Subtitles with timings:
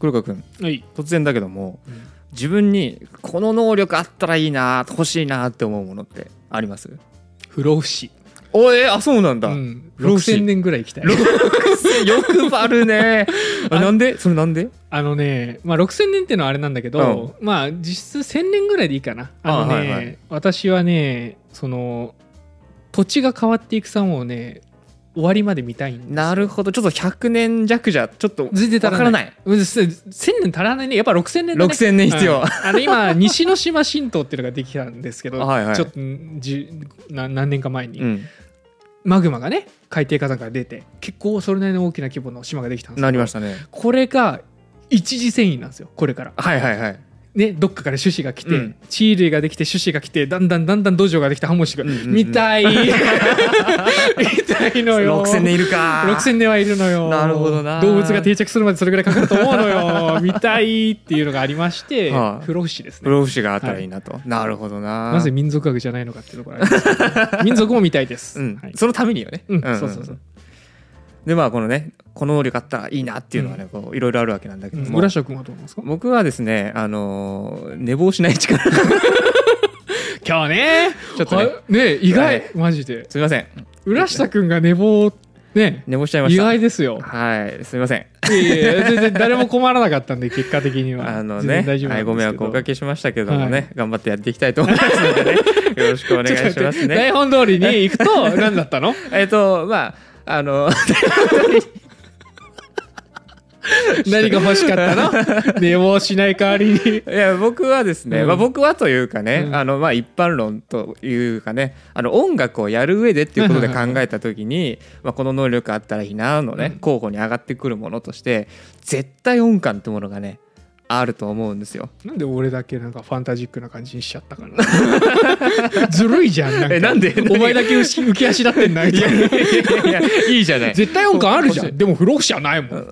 [0.00, 1.78] 黒川君はい、突然だけども
[2.32, 6.90] 自分にこの能力あったらいいな欲しいなって思うものってあります？
[7.48, 8.10] 不老不死、
[8.52, 10.32] おえあそうなんだ、うん、不老不死。
[10.32, 11.04] 6000年ぐらい生きたい。
[12.06, 13.26] 欲張るね。
[13.70, 14.16] あなんで？
[14.16, 14.70] それなんで？
[14.90, 19.30] あのね、まあ、6000年っていうのはあれなんだけど、まあ実質1000年ぐらいでいいかな。
[19.42, 20.18] あのねあはいはい。
[20.28, 22.14] 私はねその
[22.92, 24.62] 土地が変わっていく様をね
[25.12, 26.70] 終わりまで見たいなるほど。
[26.70, 28.98] ちょっと100年弱じゃちょっと全然足らない。
[28.98, 29.32] わからない。
[29.44, 30.96] うんせ1000年足らないね。
[30.96, 31.74] やっぱ6000年だね。
[31.74, 32.38] 6000年必要。
[32.38, 32.44] うん。
[32.44, 35.76] あの今 西之島神道っていうのができたんですけどはいはい。
[35.76, 35.98] ちょっと
[36.38, 38.24] じゅな何年か前に、うん。
[39.02, 43.56] マグマがね海底火山から出て結構それなりの大きな規模の島ができたんですなりましたね。
[43.70, 44.42] これが
[44.90, 45.90] 一次遷移なんですよ。
[45.96, 46.32] これから。
[46.36, 46.98] はいはいはい
[47.34, 48.74] ねどっかから種子が来て、うん。
[48.88, 52.10] 地類ができて種子が来てだんだんだんだん土壌ができてハモシが、うんうんうん。
[52.12, 52.64] 見たい。
[52.66, 52.72] 見
[54.46, 55.24] たいのよ。
[55.24, 56.04] 6000年いるか。
[56.08, 57.08] 6000年はいるのよ。
[57.08, 57.80] なるほどな。
[57.80, 60.20] 動物が定着するまでそれぐらいかかると思うのよ。
[60.22, 65.12] 見たいっていうのがありまして、はあ不老不死です不ね老不死があったらいいなと、なるほどな。
[65.12, 67.44] なぜ民族学じゃないのかっていうところあります。
[67.44, 68.58] 民族も見たいです、うん。
[68.60, 68.72] はい。
[68.74, 69.60] そのためによね、うん。
[69.60, 69.78] んん。
[69.78, 70.18] そうそうそう。
[71.26, 71.90] でまあこのね
[72.20, 75.80] この能力あったらいいなっていうのはね、こういろいろあるわけなんだけども、浦下君はどうなんですか？
[75.82, 78.62] 僕はですねあのー寝坊しない力。
[80.26, 80.90] 今日ね。
[81.16, 81.44] ちょっとね。
[81.46, 82.44] はね意外、はい。
[82.54, 83.06] マジで。
[83.08, 83.46] すみません。
[83.86, 85.10] 浦下君が寝坊
[85.54, 86.42] ね寝坊しちゃいま意した。
[86.44, 86.98] 外ですよ。
[87.00, 87.64] はい。
[87.64, 88.06] すみません。
[88.30, 91.08] いやいや全然誰も困らなかったんで結果的には。
[91.18, 93.66] あの全ね然大丈夫なんですけいご迷惑をおかけしましたけどもね、はい。
[93.74, 95.32] 頑張ってやっていきたいと思いますのでね。
[95.82, 98.94] よろしくお願いしますちょっと待ってね台本通りに行くと何だったの？
[99.12, 99.94] えっとま
[100.26, 100.68] ああの
[104.10, 105.12] 何が欲しかったの？
[105.60, 106.98] 寝坊しない代わりに。
[106.98, 108.26] いや僕はですね、うん。
[108.26, 109.54] まあ、僕はというかね、うん。
[109.54, 116.78] あのまあ一般論というかねあの音楽をやる上でっていうことで考えた時に、まあ、この能力あったらいいなのね、うん。
[116.80, 118.48] 候補に上がってくるものとして
[118.82, 120.38] 絶対音感ってものがね
[120.92, 121.88] あると思うんですよ。
[122.04, 125.86] なんで俺だけなんかファンタジックな感じにしちゃったかな。
[125.88, 126.74] ずるいじゃんなんか。
[126.74, 127.14] えなんで？
[127.30, 130.00] お前だけ浮き足立ってんなみたいないやいや
[130.30, 130.74] いいじゃない。
[130.74, 131.76] 絶対音感あるじゃん。
[131.78, 132.86] でも不老不死はないもん。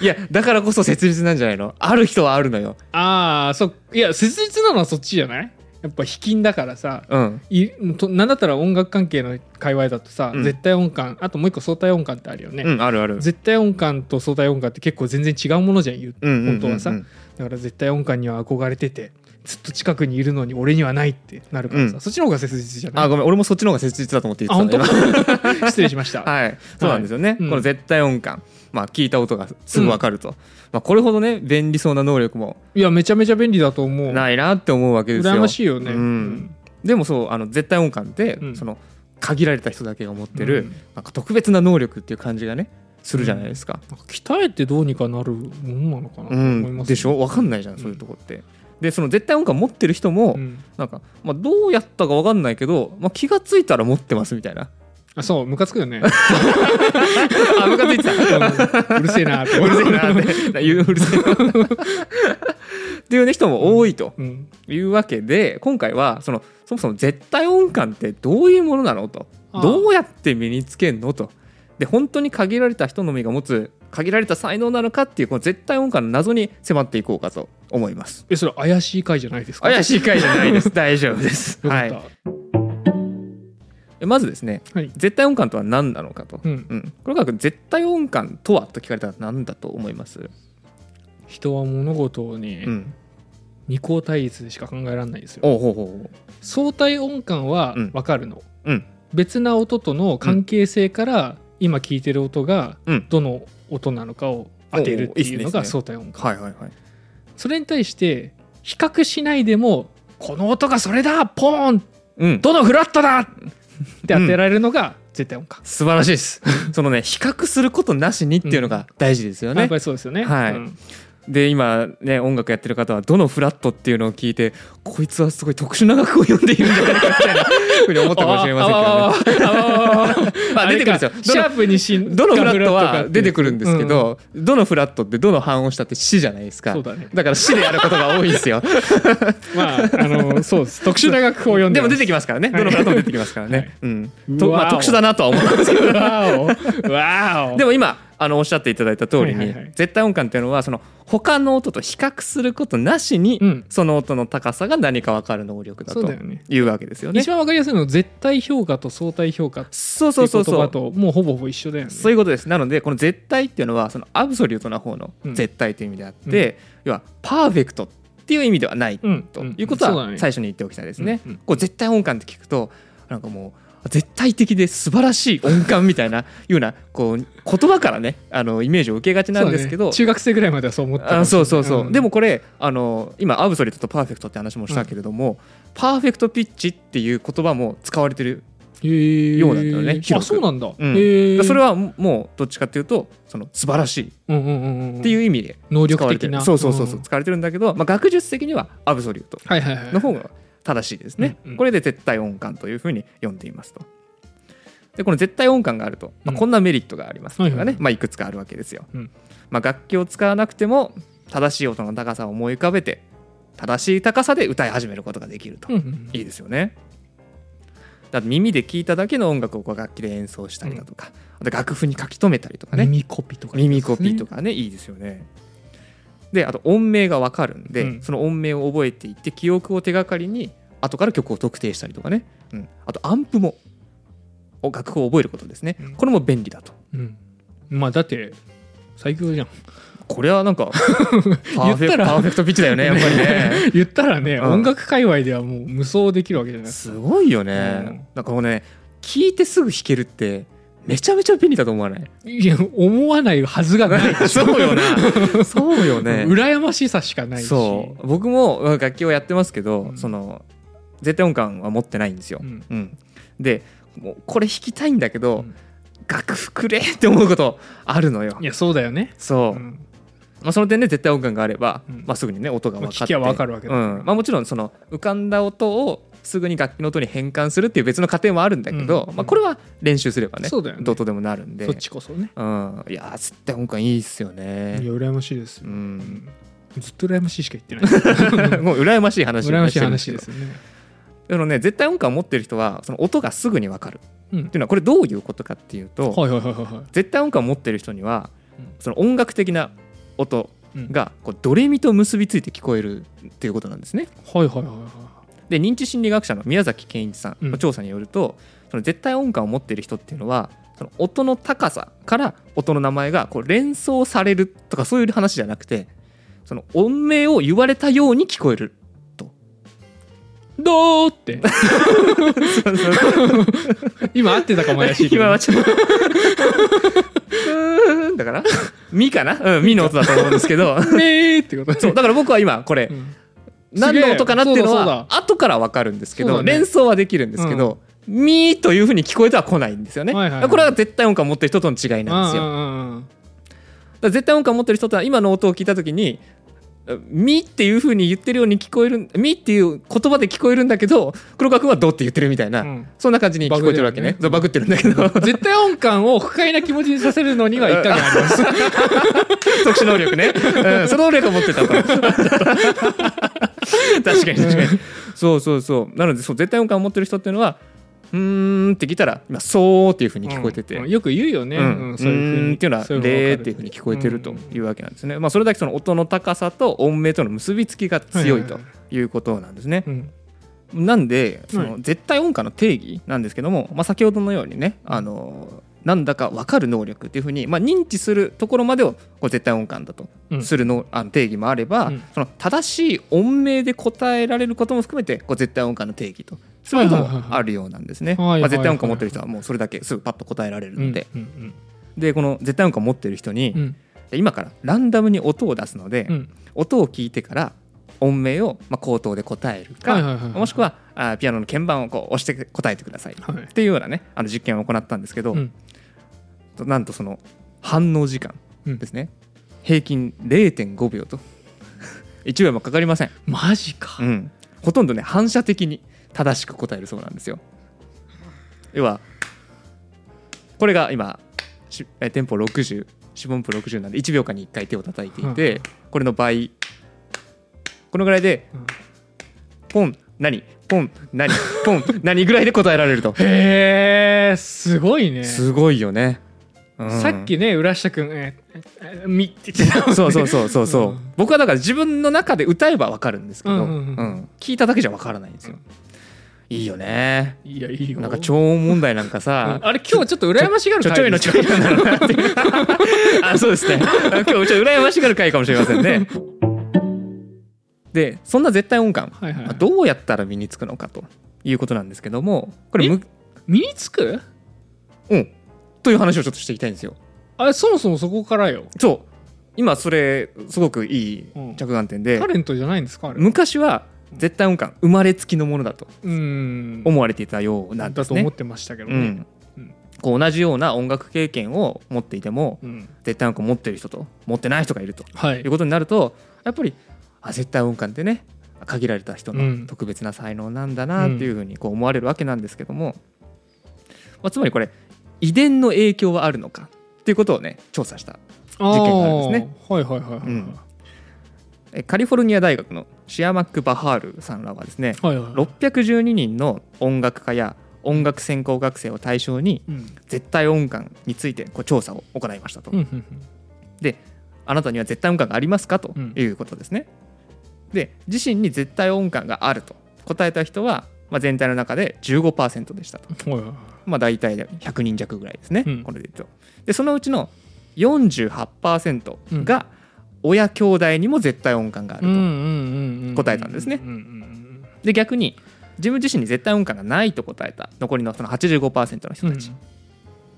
[0.00, 1.74] いやだからこそ切実なんじゃないの？
[1.78, 2.76] ある人はあるのよ。
[2.92, 5.52] ああそいや切実なのはそっちじゃない？
[5.80, 7.40] やっぱ卑近だからさうん。
[7.50, 10.44] いとなんだったら音楽関係の界隈だとさ、うん。
[10.44, 13.20] 絶対音感あともう一個相対音感ってあるよね、うんあるある。
[13.20, 16.90] 絶対音感と相対音感って結構全然違うものじゃん言う本当はさ。
[16.90, 19.12] だから絶対音感には憧れてて
[19.44, 22.00] ずっと近くにいるのに俺にはないってなるからさ、うん。
[22.00, 23.04] そっちの方が切実じゃない？
[23.04, 27.48] あごめん俺もそっちの方が切実だと思って言ってた当んだ今 失礼しました、はい、そうなんですよね、うん。
[27.50, 28.42] この絶対音感、
[28.72, 30.34] まあ、聞いた音がすぐ分かると、
[30.72, 34.12] まあ、これほどね便利そうな能力もいやめちゃめちゃ便利だと思う。
[34.12, 35.34] ないなって思うわけですよ。
[35.34, 36.54] 羨ましいよね、うん。
[36.84, 38.56] でもそうあの絶対音感って、うん。
[38.56, 38.76] その
[39.20, 40.72] 限られた人だけが持ってる、うん。
[40.94, 42.68] なんか特別な能力っていう感じがね
[43.02, 47.16] するじゃないですか、鍛えてどうにかなるものなのかなとうん思います、でしょ？
[47.16, 48.42] 分かんないじゃん、そういうとこって。
[48.80, 50.58] でその絶対音感持ってる人も、うん。
[50.76, 54.68] なんか、まあ、どうやったか分かんないけど、まあ、気がついたら持ってますみたいな
[55.18, 56.00] あそうムカつくよね。
[57.60, 58.12] あムカついてた。
[58.12, 59.02] うん。
[59.02, 59.58] うるせえなって。
[59.58, 60.14] うるせえなっ
[60.52, 60.62] て。
[60.62, 61.36] 言ううるせえなっ
[63.08, 63.16] て。
[63.16, 64.12] いうね人も多いと。
[64.16, 64.46] うん。
[64.68, 69.26] いうわけで今回はそのそもそも絶対音感ってどういうものなのと。
[69.52, 71.30] どうやって身につけんのと。
[71.78, 78.26] で本当に限られた人のみが持つ限られた才能なのかっていうこの絶対音感の謎に迫っていこうかと思います。
[78.28, 79.68] えそれ怪しい回じゃないですか？
[79.70, 80.70] 怪しい回じゃないです。
[80.70, 81.58] 大丈夫です。
[81.66, 81.98] はい
[84.06, 84.90] まずですねはい。
[84.96, 86.66] 絶対音感とは何なのかと、うん。
[86.68, 90.30] うん、これから絶対音感とはと聞かれたら何だと思います、
[91.26, 92.94] 人は物事をね、うん、
[93.68, 95.42] 二項対立でしか考えられないですよ。
[95.42, 96.10] ほうほう
[96.40, 97.90] 相対音感はうん。
[97.90, 98.84] 分かるの、うん。
[99.12, 103.06] 別な音との関係性から今聞いてる音がうん。
[103.08, 106.32] どの音なのかを当てるっていうのが相対音感。
[106.34, 106.70] はいはいはい。
[107.36, 108.32] それに対して
[108.62, 111.82] 比較しないでもこの音がそれだポーン
[112.16, 112.40] うん。
[112.40, 113.28] どのフラットだ
[114.16, 116.40] って当てられるのが絶対音感、素晴らしいです。
[116.72, 119.60] そのね比較することなしにっていうのが大事ですよね。
[119.62, 120.52] やっぱ、りそうですよね、はい。
[120.54, 120.78] うん
[121.28, 124.52] で今ね音楽やってる方はどのフラットっていうのを聞いて
[124.82, 127.44] こいつはすごい特殊な楽を読んでいるんじゃないかみたいな
[127.86, 130.32] ふうに思ったかもしれませんけどね。
[130.54, 131.10] まあ出てくるんですよ。
[131.22, 136.74] シャープにしんどのフラットかは出てくるんですけ、ど、どのフラットってどの半音したって死じゃないですか。
[136.74, 137.08] だね。
[137.14, 138.62] だから死でやることが多いんですよ。
[138.64, 138.66] う
[139.56, 140.82] んまああのそうです。
[140.82, 142.50] 特殊な楽譜を読んででも出てききますからね。
[142.50, 144.12] どのフラットも出てきますからね、うん。
[144.30, 145.98] うとまあ、特殊だなとは思ったんですけど。
[145.98, 146.48] わ
[146.88, 146.90] お。
[146.90, 147.56] わお。
[147.56, 149.72] でも今あのおっしゃっていただいた通りに、はいはいはい。
[149.74, 153.64] 絶対音感っていうのはその他の音と比較することなしに、うん。
[153.68, 157.20] その音の高さが何か分かる能力だというわけですよね。
[157.20, 160.44] 一番わかりやすいのは絶対評価と相対評価ってそういそう。
[160.44, 161.90] 言葉ともうほぼほぼ一緒だよね。
[161.90, 162.48] そういうことです。
[162.48, 165.34] なのでこの絶対っていうのはそのアブソリュートな方のうん。
[165.34, 167.88] 絶対という意味であって、要はパーフェクトっ
[168.26, 171.20] ていう意味ではないうんということは最初に言っておきたいですね。
[171.24, 171.38] うんうん。
[171.46, 172.70] こう絶対音感って聞くと
[173.08, 181.46] なんかもう絶対的で素晴らしい音感みたいなようなこう言葉からねあのイメージを受けがちなんですけど、ね中学生ぐらいまではそう思ってたかあもしれない。
[181.46, 181.92] そうそうそう、ん。
[181.92, 185.38] でもこれあの今アブソリュートとパーフェクトって話もしたけれども、
[185.74, 188.42] パーフェクトピッチっていう言葉も使われてる、
[188.82, 190.00] ようなんだよね。
[190.00, 191.44] 広そうなんだ、うん。
[191.44, 194.12] それはもうどっちかっていうとその素晴らしい。
[194.28, 194.52] うんうんうん
[194.94, 196.40] うんっていう意味で能力的な。
[196.40, 197.02] そうそうそうそう、ん。
[197.02, 199.92] 使われてるんだけど、まあ、学術的にはアブソリュートはいはいはい。
[199.92, 200.30] の方が
[200.64, 201.56] 正しいですね、うんうん。
[201.56, 203.80] これで絶対音感というふうに読んでいますと。
[204.96, 206.38] でこの絶対音感があると、まあ、うん。
[206.38, 207.76] こんなメリットがありますのがね、はいはい。
[207.78, 209.10] まあ、いくつかあるわけですよ、うん。
[209.50, 210.92] まあ、楽器を使わなくても
[211.30, 213.02] 正しい音の高さを思い浮かべて
[213.56, 216.76] 正しい高さで歌い始めることができると、うんうんいいですよね。
[218.10, 222.86] だって耳で聞いただけの音楽をこう楽器で演奏したりだとか、あと楽譜に書き留めたりとかね。
[222.86, 225.26] 耳コピとか耳コピーとかねいいですよね
[226.32, 228.02] であと音名が分かるんで、うん。
[228.02, 233.54] その音名を覚えていって記憶を手がかりに後から曲を特定したりとかね、うん、あとアンプも
[234.62, 235.94] お楽譜を覚えることですね、うん。
[235.94, 236.72] これも便利だと。
[236.94, 237.16] うん。
[237.70, 238.32] まあだって
[238.96, 239.48] 最強じゃん。
[240.06, 240.70] これはなんか
[241.54, 243.70] パーフ言ったらェパーフェクトピッチだよねやっぱりね。
[243.74, 244.52] 言ったらね、うん。
[244.52, 247.84] 音楽界隈ではもう無双できるわけじゃないですすかごいよね、うん。
[248.14, 248.62] なんかこのね
[249.02, 250.46] 聞いてすぐ弾けるって
[250.88, 252.10] めちゃめちゃ便利だと思わない？
[252.24, 254.14] いや思わないはずがない。
[254.28, 254.82] そうよな
[255.44, 256.24] そうよね。
[256.26, 257.46] 羨ましさしかないし。
[257.46, 258.06] そう。
[258.06, 259.98] 僕も楽器をやってますけど、うん。
[259.98, 260.44] その
[261.02, 262.62] 絶対音感は持ってないんですよ、うん。
[262.70, 262.98] うん。
[263.38, 263.62] で
[264.00, 265.54] もうこれ弾きたいんだけど、うん。
[266.08, 268.38] 楽譜くれって思うことあるのよ。
[268.40, 269.12] いやそうだよね。
[269.18, 269.78] そう、うん。
[270.40, 272.04] まあ、その点で絶対音感があれば、うん。
[272.06, 274.02] まあ、すぐにね音が分かって、まあ聞きゃ分かるわけだうん。
[274.06, 280.50] まあ、もちろんその浮かんだ音をすぐに楽器の音に変換するっていう別の過程もあるんだけど、うんまあ、これは練習すればねね。
[280.80, 281.64] どうとでもなるんで。
[281.64, 282.30] そっちこそね。
[282.36, 286.28] うん、いやー絶対音感いいっすよいねや羨ましいですよ、うん。
[286.78, 288.60] ずっと羨ましいしか言ってない。
[288.60, 290.54] もう羨ましい話羨ましい話ですよね。
[291.30, 294.00] あのね絶対音感を持ってる人はその音がすぐに分かる。
[294.32, 294.40] うん。
[294.40, 296.14] っていうのはこれどういうことかっていうと、
[296.92, 298.66] 絶対音感を持ってる人にはうん。
[298.78, 299.70] その音楽的な
[300.18, 300.50] 音
[300.90, 304.08] がこうドレミと結びついて聞こえるっていうことなんですね。
[304.32, 305.17] はいはいはいはい
[305.48, 307.50] で認知心理学者の宮崎健一さんうん。
[307.52, 308.36] の調査によると、
[308.70, 315.88] その絶対音感を持ってる人っていうのはその音の高さから音の名前がこう連想されるとかそういう話じゃなくて
[316.44, 318.74] その音名を言われたように聞こえる
[319.16, 319.30] と。
[320.58, 321.40] どうって。
[324.14, 325.22] 今合ってたかも怪しいけど。
[325.22, 325.70] 今はちょっと。
[328.16, 328.42] だから
[328.90, 330.74] 「み」かなうん「み」の音だと思うんですけど。
[330.96, 333.14] ねーってことそうだから僕は今これうん
[333.72, 340.18] 何の音かなっていうのは後から分かるんですけど、連想はできるんですけど「み」というふうに聞こえては来ないんですよね、こ
[340.56, 346.18] れは絶対音感を持ってる人との違いなんですよ、絶対音感を持ってる人とは今の音を聞いた時に
[347.08, 352.86] 「み」っていうふうに言ってるように聞こえる「み」っていう言葉で聞こえるんだけど黒川君は「ど」って言ってるみたいな、うん。
[352.98, 354.12] そんな感じに聞こえてるわけね。
[354.12, 354.22] バグね。
[354.22, 355.08] そうバグってるんだけど。
[355.20, 358.44] 絶対音感を不快な気持ちにさせるのには一加減あります。
[359.64, 361.68] 特殊能力ね、うん、その能力を持ってたと。
[361.74, 361.84] 確
[364.02, 364.78] かに確かに。
[365.14, 365.98] そうそうそう。
[365.98, 367.56] なのでそう絶対音感を持ってる人っていうのは
[368.12, 370.88] うーんって聞いたら今そうっていうふうに聞こえてて、うん。
[370.88, 371.90] よく言うよね、うん。
[371.90, 380.10] うんそういうふうっていうのは「そうれ」のっていうふうに聞こえてるというわけなんですね、まあ、それだけその音の高さと音名との結びつきが強いということなんですね、うん。
[380.74, 390.42] なんでそはの絶対音感の定義なんですけども、まあ、先ほどのようにねあのなんだか分かる能力っていうふうに、まあ、認知するところまでをこう絶対音感だとうん。
[390.42, 392.02] するの,、あの定義もあれば、うん。
[392.12, 396.36] その正しい音名で答えられることも含めてこう絶対音感の定義と
[396.68, 398.14] そういうこともあるようなんですね。
[398.18, 401.54] まあ絶対音感持ってる人はもうそれだけすぐパッと答えられるので、うんうん
[401.96, 403.76] でこの絶対音感持ってる人に、うん。
[404.12, 406.28] 今からランダムに音を出すので、うん。
[406.54, 407.52] 音を聞いてから
[408.00, 410.32] 音名をまあ口頭で答えるか、はいはいはいはい。
[410.32, 413.42] もしくはあピアノの鍵盤をこう押して答えてください、はい。
[413.42, 415.52] っていうようなねあの実験を行ったんですけど、うん。
[416.60, 417.18] なんとその
[417.60, 418.34] 反応時間
[418.66, 419.08] うんですね、
[419.62, 421.18] 平均0.5秒と。
[422.24, 423.98] 1秒もかかりません、マジか。
[424.00, 424.30] うん、
[424.62, 425.80] ほとんどね反射的に
[426.12, 427.38] 正しく答えるそうなんですよ。
[428.72, 429.00] 要は
[430.58, 431.18] これが今
[431.70, 435.60] しえテンポ60四分音符60なんで1秒間に1回手を叩いていて、
[435.90, 436.50] これの倍
[437.90, 438.66] このぐらいでうん。
[439.68, 441.32] ポン何ポン何
[441.64, 443.12] ポン何ぐらいで答えられると。
[443.18, 445.24] へえすごいね。
[445.24, 446.20] すごいよね。
[446.22, 446.27] うん
[446.78, 448.62] さっきね浦下君ええ
[449.04, 450.98] えみって言ってたそうそうそうそうそう、うん。
[451.16, 453.70] 僕はだから自分の中で歌えばわかるんですけど、うんうんう
[454.02, 454.28] ん。
[454.38, 455.56] 聞いただけじゃわからないんですよ。
[456.50, 457.36] いいよね。
[457.44, 458.00] いやいいよ。
[458.00, 459.66] なんか超音問題なんかうさん。
[459.66, 462.14] あれ今日ちょっと羨ましがるちょちょいのちょいのなのかなって。
[462.14, 462.34] い う
[463.24, 463.76] あそうですね。
[463.76, 466.06] 今日ちょっと羨ましがる回かもしれませんね。
[467.92, 471.04] でそんな絶対音感、はいはいまあどうやったら身につくのかと
[471.42, 473.00] いうことなんですけどもこれむ
[473.46, 474.20] 身につく？
[475.10, 475.28] うん
[475.82, 476.94] という話をちょっとしていきたいんですよ。
[477.36, 478.64] あれそもそもそこからよ。
[478.78, 479.08] そう。
[479.56, 483.20] 今それすごくいいうん着眼点で、タレントじゃないんですかあれ。
[483.20, 486.82] 昔は絶対音感生まれつきのものだとうん。
[486.84, 488.16] 思われていたようなんですね。
[488.20, 488.32] だと思っ。
[488.32, 488.94] てましたけどね。
[488.94, 489.26] うん。
[489.56, 489.74] うん。
[490.00, 492.88] こう同じような音楽経験を持っていてもうん。
[493.04, 495.40] 絶対音感持ってる人と持ってない人がいるとはい。
[495.40, 496.72] いうことになるとやっぱり
[497.20, 498.24] あ絶対音感ってね
[498.66, 499.60] 限られた人うん。
[499.62, 502.94] の特別な才能なんだなっていうふうにこう思われるわけなんですけども、
[504.22, 504.70] まあ、つまりこれ
[505.20, 506.68] 遺伝の影響はあるのか？
[507.00, 508.18] っていうことをね調査した
[508.58, 509.56] 事件があるんですね。
[509.68, 510.58] はいはいはいはい、うん。
[511.72, 519.86] えカリフォルニア大学のシアマック・バハールさんらはですねはいはい612人の音楽家や音楽専攻学生を対象にうん。
[520.08, 523.04] 絶対音感についてこう調査を行いましたと、うんうん
[524.50, 525.78] あなたには絶対音感がありますか？
[525.78, 526.86] とうんいうことですね、
[527.74, 533.54] で自身に絶対音感があると答えた人は、まあ、全体の中で15%でしたと。
[533.86, 535.82] まあ大体で100人弱ぐらいですね、うん。
[535.82, 536.28] これで言うと。
[536.66, 537.30] でそのうちの
[537.76, 539.66] 48%が
[540.22, 542.06] 親兄弟にも絶対音感がある
[543.14, 543.80] と、答えたんですね。
[544.82, 545.36] で逆に
[545.78, 549.34] 自分自身に絶対音感がないと答えた残りのその85%の人うん。
[549.34, 549.52] たち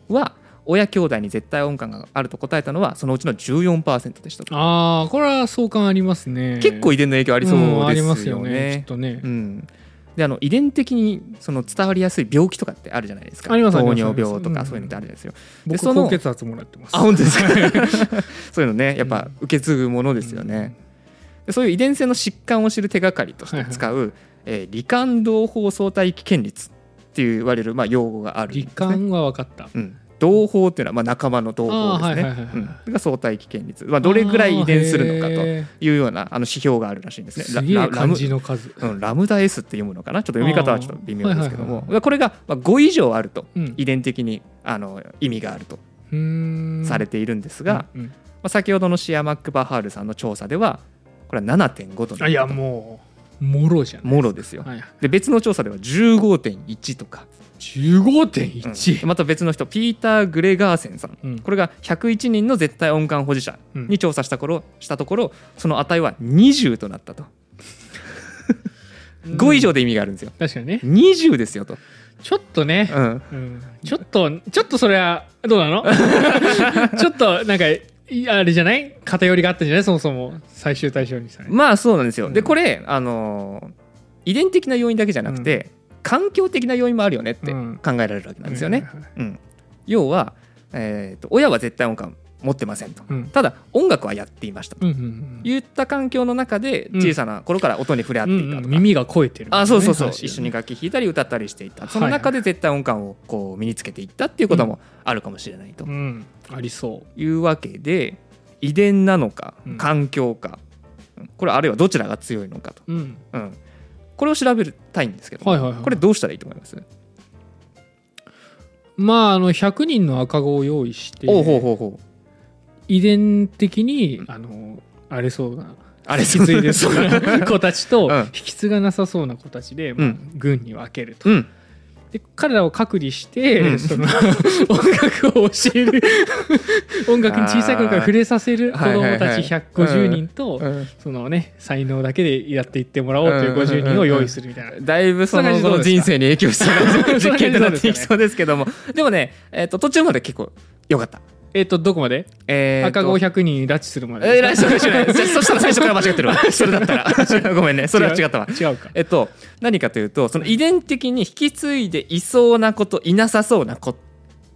[0.08, 0.34] は、
[0.66, 4.54] 親兄弟に絶対音感があると答えたのはそのうちの14%でしたと。
[4.54, 6.60] ああこれは相関ありますね。
[6.62, 7.82] 結構遺伝の影響ありそうですよね。
[7.82, 9.20] んありますよねきっとね。
[9.24, 9.66] うん
[10.16, 13.52] であの遺伝的にその伝わりやすい病気とかってあるじゃないですか。
[13.52, 14.54] あります糖尿病とうん。
[14.54, 15.32] かそういうのってあるじゃないですよ、
[15.66, 16.96] 僕その高血圧もらってます。
[16.96, 17.48] あ本当ですか？
[18.52, 20.74] そういうのねやっぱ受け継ぐものですよね、
[21.46, 24.12] でそういう遺伝性の疾患を知る手がかりとして使う、
[24.46, 26.70] えー罹患同胞相対危険率っ
[27.12, 29.68] ていう言われる、まあ、用語がある罹患は分かった。
[29.74, 32.48] うん、同胞っていうのはまあ仲間の同胞ですね。
[32.86, 37.74] うが相対危険率、まあ、どれぐらい遺伝するのかとへいうようなあの指標があるらしいんですね。
[37.74, 38.72] ララ漢ム字の数。
[38.78, 40.22] うん、ラムダ S って読むのかな？
[40.22, 41.84] ちょっと読み方はちょっと微妙ですけども。
[42.00, 43.46] これがまあ5以上あると。
[43.56, 43.74] うん。
[43.76, 45.78] 遺伝的にあの意味があると
[46.86, 48.06] されているんですが、うんうん。
[48.08, 48.12] ま
[48.44, 50.80] あ、先ほどのシアマック・バハールさんの調査では
[51.28, 53.00] これは7.5となあいやったとも
[53.40, 54.62] うもろじゃんもろですよ。
[54.64, 57.26] はいで別の調査では15.1とか、
[57.76, 57.92] うん。
[57.92, 61.18] 15.1また別の人ピーター・グレガーセンさん。
[61.22, 61.38] うん。
[61.38, 63.88] これが101人の絶対音感保持者うん。
[63.88, 67.24] に調査した頃したところその値は20となったと。
[69.26, 70.32] 5以上で意味があるんですよ。
[70.38, 70.80] 確かにね。
[70.82, 71.76] 20ですよと、
[72.22, 72.90] ちょっとね。
[72.92, 73.62] うん、うん。
[73.84, 75.84] ちょっとちょっとそれはどうなの？
[76.98, 77.82] ちょっとなんかい
[78.28, 78.96] あれじゃない？
[79.04, 79.84] 偏りがあったんじゃない？
[79.84, 82.30] そもそも最終対象にさまあそうなんですよ。
[82.30, 83.80] でうんこれあのー
[84.26, 85.70] 遺伝的な要因だけじゃなくて、
[86.02, 87.80] 環境的な要因もあるよねってうん。
[87.82, 88.88] 考えられるわけなんですよね。
[89.16, 89.38] うん。
[89.86, 90.34] 要は、
[90.72, 93.02] えーと親は絶対音感持ってませんと。
[93.08, 93.24] うん。
[93.28, 94.86] ただ音楽はやっていましたと。
[94.86, 97.00] うんうんうん言った環境の中でうん。
[97.02, 98.58] 小さな頃から音に触れ合っていたとか。
[98.58, 101.82] うんうん耳が肥えてるあそうそうそう、話一緒に楽器弾いたり歌ったりしていた。
[101.82, 105.84] はいその中で絶対音感をこう身につけていったっていうこともあるかもしれないと。
[105.84, 106.24] うん。
[106.50, 108.16] ありそいうわけで
[108.60, 109.76] 遺伝なのかうん。
[109.78, 110.58] 環境か、
[111.18, 111.30] うん。
[111.36, 112.82] これあるいはどちらが強いのかと。
[112.86, 113.16] うん、
[114.20, 115.82] これを調べたいんですけど、はいはいはい。
[115.82, 116.76] これどうしたらいいと思います、
[118.98, 121.26] まああの100人の赤子を用意して
[122.86, 125.74] 遺伝的にあのあれそうな
[126.04, 128.18] あれ引き継いでそうな子たちと うん。
[128.26, 130.32] 引き継がなさそうな子たちで、まあうん。
[130.36, 131.30] 軍に分けると。
[131.30, 131.46] うん
[132.12, 133.78] で彼らを隔離して、うん。
[133.78, 134.04] その
[134.68, 136.02] 音楽を教える
[137.08, 139.18] 音楽に小さい頃から触れさせる子はいはいはい。
[139.18, 140.88] 供たち150人と、うん。
[140.98, 144.72] そのね才能だけでやっていってもらおうという50人を用意するみたいな。
[144.80, 145.90] だいぶそのそんな感じどうですか？
[145.90, 146.68] 人生に影響し そう
[147.12, 148.66] な実験となっていきそそうですけども。
[148.94, 150.52] でもね、えっと途中まで結構
[150.88, 151.20] よかった、
[151.52, 152.26] えっとどこまで？
[152.46, 154.36] えーと赤子100人拉致するまで。
[154.36, 156.36] えー、来週来週来週 そしたら最初から間違ってるわ。
[156.50, 157.54] それだったら。
[157.54, 157.88] ごめんね。
[157.88, 158.46] それは違ったわ。
[158.48, 158.90] 違うか。
[158.94, 159.28] えっと
[159.60, 163.96] 何かというとその遺伝的に引き継いでいそうな子といなさそうな子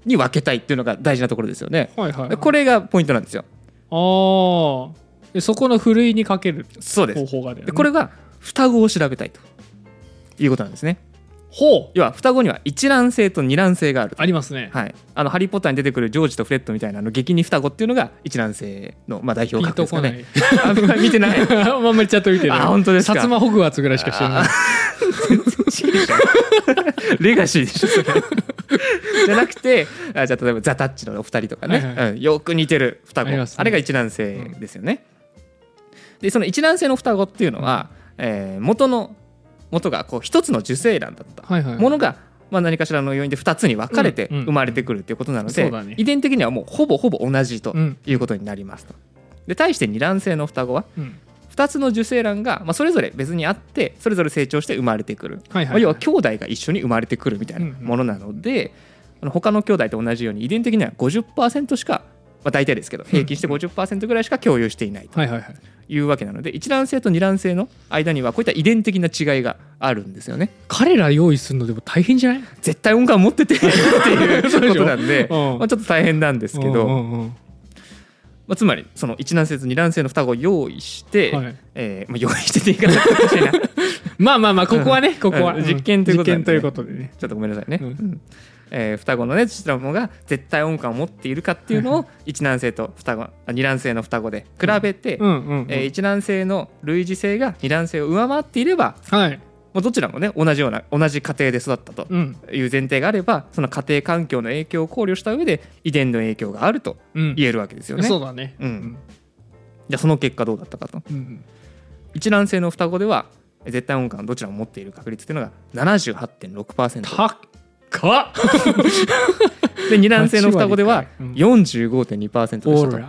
[0.06, 1.90] に分けたいっていうのが大事なところですよね。
[1.96, 3.44] はいはいこれがポイントなんですよ。
[3.90, 7.20] ああでそこのふるいにかけるそうです。
[7.20, 7.66] 方法があるよね。
[7.66, 9.40] でこれが双子を調べたいと
[10.38, 10.98] いうことなんですね
[11.54, 11.90] ほう。
[11.94, 14.20] 要は双子には一卵性と二卵性があると。
[14.20, 14.70] ありますね。
[14.72, 20.12] はい、あのハリー・ポッターに出てくるジョージとフレッドみたいなあの激似双子っていうのが一卵性の、まあ、代表ピン格ですかとこない。
[20.18, 20.24] ね。
[20.98, 21.38] あ見てない。
[21.38, 22.58] あんまりちゃんと見てない。
[22.58, 23.12] あ本当ですか。
[23.12, 24.48] 薩摩ホグワーツぐらいしか知らない。
[27.20, 28.04] レガシーでしょそれ。
[29.26, 33.30] じゃなくてあじゃあ例えばザ・タッチのお二人とかね、はいはうん、よく似てる双子。
[33.30, 33.46] あ,、ね。
[33.62, 35.04] れが一卵性ですよね、
[36.20, 39.14] でその一卵性の双子っていうのは、えー元の
[39.74, 41.42] 元がこう一つの受精卵だった。
[41.42, 42.16] はいはいものが、
[42.50, 44.44] まあ、何かしらの要因で2つに分かれてうんうん。
[44.44, 45.94] 生まれてくるっていうことなので、そうだね。
[45.98, 48.94] 遺伝的にはもうほぼほぼ同じとうんいうことになりますと。
[49.46, 51.16] で対して二卵性の双子はうん。
[51.54, 58.72] 2つの受精卵が、まあ、それぞれ別にあってそれぞれ成長して生まれてくる、はいはいまあ要は兄弟が一緒に生まれてくるみたいなものなので、
[59.20, 62.02] あの他の兄弟と同じように遺伝的には50%しか、
[62.42, 65.18] まあ、大体ですけど平均して50%ぐらいしか共有していないと。
[65.18, 65.54] はいはいはい
[65.88, 70.50] いうわけなので一卵性と二卵性の間にはこういった遺伝的な違いがあるんですよね。
[70.68, 72.44] 彼ら用意するのでも大変じゃない？
[72.62, 75.58] 絶対音感持っててっていう ことなんで、うん。
[75.58, 77.26] まあ、ちょっと大変なんですけど、うんうんうん。
[78.46, 81.56] まあ、つまりその一卵性と二卵性の双子を用意して、はい。
[81.74, 83.60] えーまあ、用意してって言い方おかなちょ
[84.18, 85.54] まあまあまあここはねここは。
[85.54, 86.44] うん実験ということでね。
[86.44, 87.12] ということでね。
[87.16, 87.88] っとごめんなさいね、うん。
[87.88, 88.20] うん
[88.76, 95.66] えー双子のねどちらもが絶対音感を持っているかっていうのを 一卵性と双子あ二卵性の双子で比べて、うんうんうん。
[95.68, 99.40] えー一卵性の類似性が二卵性を上回っていればはい。
[99.72, 102.36] もうどちらもね同じような同じ家庭で育ったとうん。
[102.52, 107.34] いう前提があればその家庭環境の影響を考慮した上で遺伝の影響があるとうん。
[107.36, 108.02] 言えるわけですよね。
[108.02, 108.56] そうだね。
[108.60, 108.96] うん。
[109.88, 111.02] じゃあその結果どうだったかと。
[111.10, 111.44] うん
[112.16, 113.26] 一卵性の双子では
[113.66, 117.38] 絶対音感どちらも持っている確率っていうのが78.6%高っ
[119.90, 121.32] で二卵性の双子ではうん。
[121.32, 123.00] 45.2%でしたと。